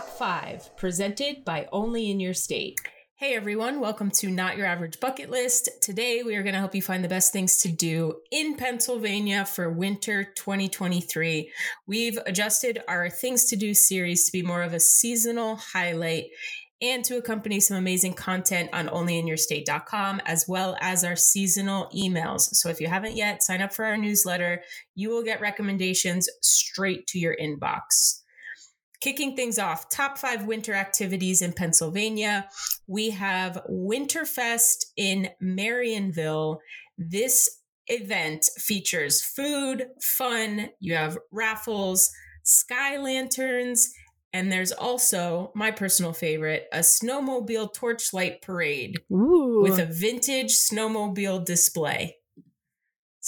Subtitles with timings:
[0.00, 2.80] Top 5, presented by Only in Your State.
[3.16, 5.68] Hey everyone, welcome to Not Your Average Bucket List.
[5.82, 9.44] Today we are going to help you find the best things to do in Pennsylvania
[9.44, 11.52] for winter 2023.
[11.86, 16.28] We've adjusted our Things to Do series to be more of a seasonal highlight
[16.80, 22.48] and to accompany some amazing content on onlyinyourstate.com as well as our seasonal emails.
[22.52, 24.62] So if you haven't yet, sign up for our newsletter.
[24.94, 28.19] You will get recommendations straight to your inbox.
[29.00, 32.48] Kicking things off, top five winter activities in Pennsylvania.
[32.86, 36.58] We have Winterfest in Marienville.
[36.98, 37.48] This
[37.86, 42.10] event features food, fun, you have raffles,
[42.42, 43.90] sky lanterns,
[44.32, 49.60] and there's also my personal favorite, a snowmobile torchlight parade Ooh.
[49.62, 52.16] with a vintage snowmobile display.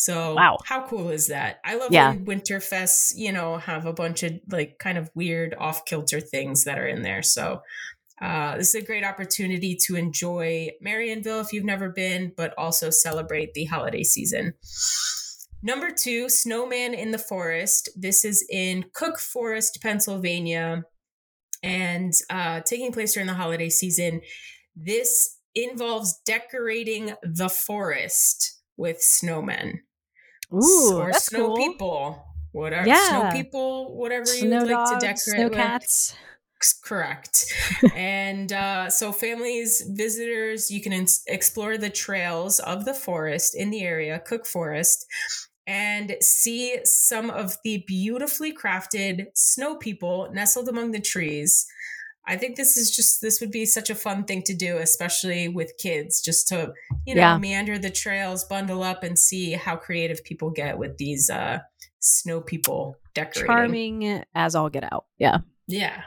[0.05, 0.59] So Wow.
[0.65, 1.61] how cool is that?
[1.65, 2.11] I love Yeah.
[2.11, 6.65] when Winterfests, you know, have a bunch of like kind of weird off kilter things
[6.65, 7.23] that are in there.
[7.23, 7.63] So
[8.21, 12.91] uh, this is a great opportunity to enjoy Marienville if you've never been, but also
[12.91, 14.55] celebrate the holiday season.
[15.63, 17.89] Number two, Snowman in the Forest.
[17.97, 20.85] This is in Cook Forest, Pennsylvania,
[21.63, 24.21] and uh, taking place during the holiday season.
[24.75, 29.81] This involves decorating the forest with snowmen
[30.53, 31.57] Ooh, or that's snow cool.
[31.57, 33.31] people, whatever Yeah.
[33.31, 35.55] snow people, whatever you Snow would like to decorate snow with.
[35.55, 36.15] cats.
[36.85, 37.53] Correct.
[37.97, 43.71] and uh, so, families, visitors, you can ins- explore the trails of the forest in
[43.71, 45.05] the area, Cook Forest,
[45.67, 51.67] and see some of the beautifully crafted snow people nestled among the trees.
[52.27, 55.49] I think this is just this would be such a fun thing to do, especially
[55.49, 56.73] with kids, just to
[57.07, 57.39] you know Yeah.
[57.39, 61.59] meander the trails, bundle up, and see how creative people get with these uh,
[61.99, 63.47] snow people decorating.
[63.47, 65.07] Charming as all get out.
[65.19, 65.39] Yeah.
[65.69, 66.03] Yeah.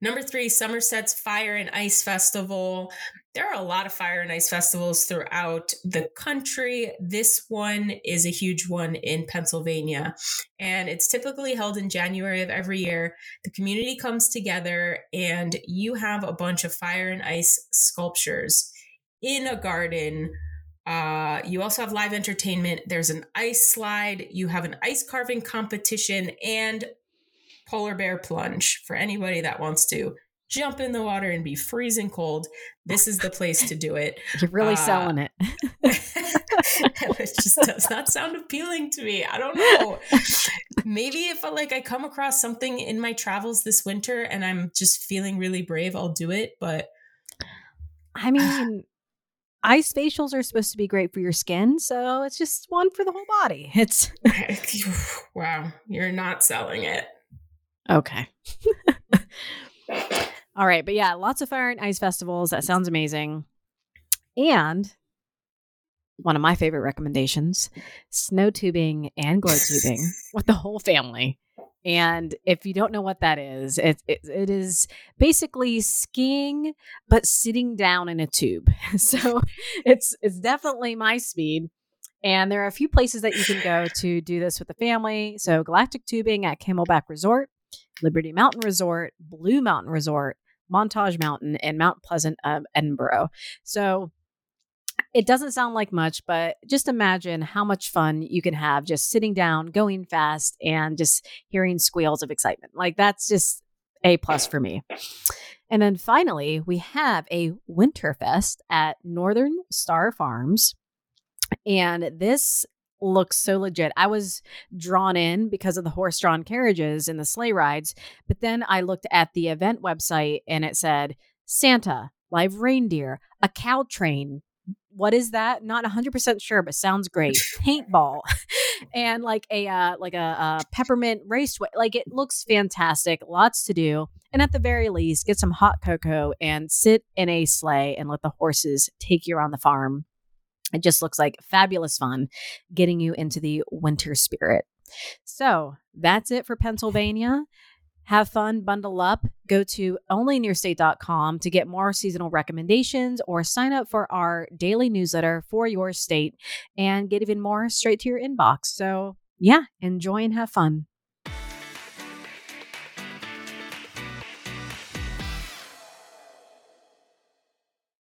[0.00, 2.92] Number three, Somerset's Fire and Ice Festival.
[3.34, 6.92] There are a lot of fire and ice festivals throughout the country.
[6.98, 10.16] This one is a huge one in Pennsylvania,
[10.58, 13.14] and it's typically held in January of every year.
[13.44, 18.72] The community comes together, and you have a bunch of fire and ice sculptures
[19.22, 20.32] in a garden.
[20.84, 22.80] Uh, you also have live entertainment.
[22.86, 24.26] There's an ice slide.
[24.30, 26.84] You have an ice carving competition and
[27.68, 30.14] polar bear plunge for anybody that wants to
[30.48, 32.46] jump in the water and be freezing cold.
[32.86, 34.18] This is the place to do it.
[34.40, 35.30] You're really Uh, selling it.
[35.82, 39.24] it just does not sound appealing to me.
[39.24, 39.98] I don't know.
[40.84, 44.72] Maybe if I, like I come across something in my travels this winter and I'm
[44.74, 46.52] just feeling really brave, I'll do it.
[46.60, 46.88] But
[48.14, 48.84] I mean,
[49.62, 53.04] ice facials are supposed to be great for your skin, so it's just one for
[53.04, 53.70] the whole body.
[53.74, 54.10] It's
[55.34, 57.04] wow, you're not selling it.
[57.88, 58.28] Okay.
[60.56, 62.50] all right, but yeah, lots of fire and ice festivals.
[62.50, 63.44] That sounds amazing.
[64.36, 64.92] And
[66.18, 67.70] one of my favorite recommendations
[68.10, 71.38] snow tubing and glow tubing with the whole family.
[71.84, 76.74] And if you don't know what that is, it, it, it is basically skiing,
[77.08, 78.68] but sitting down in a tube.
[78.98, 79.42] So
[79.84, 81.70] it's it's definitely my speed.
[82.24, 84.74] And there are a few places that you can go to do this with the
[84.74, 85.36] family.
[85.38, 87.48] So Galactic Tubing at Camelback Resort,
[88.02, 90.36] Liberty Mountain Resort, Blue Mountain Resort,
[90.72, 93.28] Montage Mountain, and Mount Pleasant of Edinboro.
[93.64, 94.10] So
[95.14, 99.10] it doesn't sound like much, but just imagine how much fun you can have just
[99.10, 102.72] sitting down, going fast, and just hearing squeals of excitement.
[102.74, 103.62] Like that's just
[104.04, 104.82] a plus for me.
[105.70, 110.74] And then finally, we have a Winterfest at Northern Star Farms.
[111.66, 112.64] And this
[113.00, 113.92] looks so legit.
[113.96, 114.42] I was
[114.76, 117.94] drawn in because of the horse drawn carriages and the sleigh rides.
[118.26, 121.16] But then I looked at the event website and it said
[121.46, 124.42] Santa, live reindeer, a cow train.
[124.90, 125.62] What is that?
[125.62, 127.36] Not 100% sure, but sounds great.
[127.60, 128.20] Paintball
[128.94, 131.68] and like a uh, like a, a peppermint raceway.
[131.74, 133.22] Like it looks fantastic.
[133.26, 134.08] Lots to do.
[134.32, 138.08] And at the very least, get some hot cocoa and sit in a sleigh and
[138.08, 140.04] let the horses take you around the farm.
[140.72, 142.28] It just looks like fabulous fun
[142.72, 144.64] getting you into the winter spirit.
[145.24, 147.44] So that's it for Pennsylvania.
[148.04, 153.90] Have fun, bundle up, go to onlyinyourstate.com to get more seasonal recommendations or sign up
[153.90, 156.34] for our daily newsletter for your state
[156.78, 158.60] and get even more straight to your inbox.
[158.64, 160.86] So, yeah, enjoy and have fun.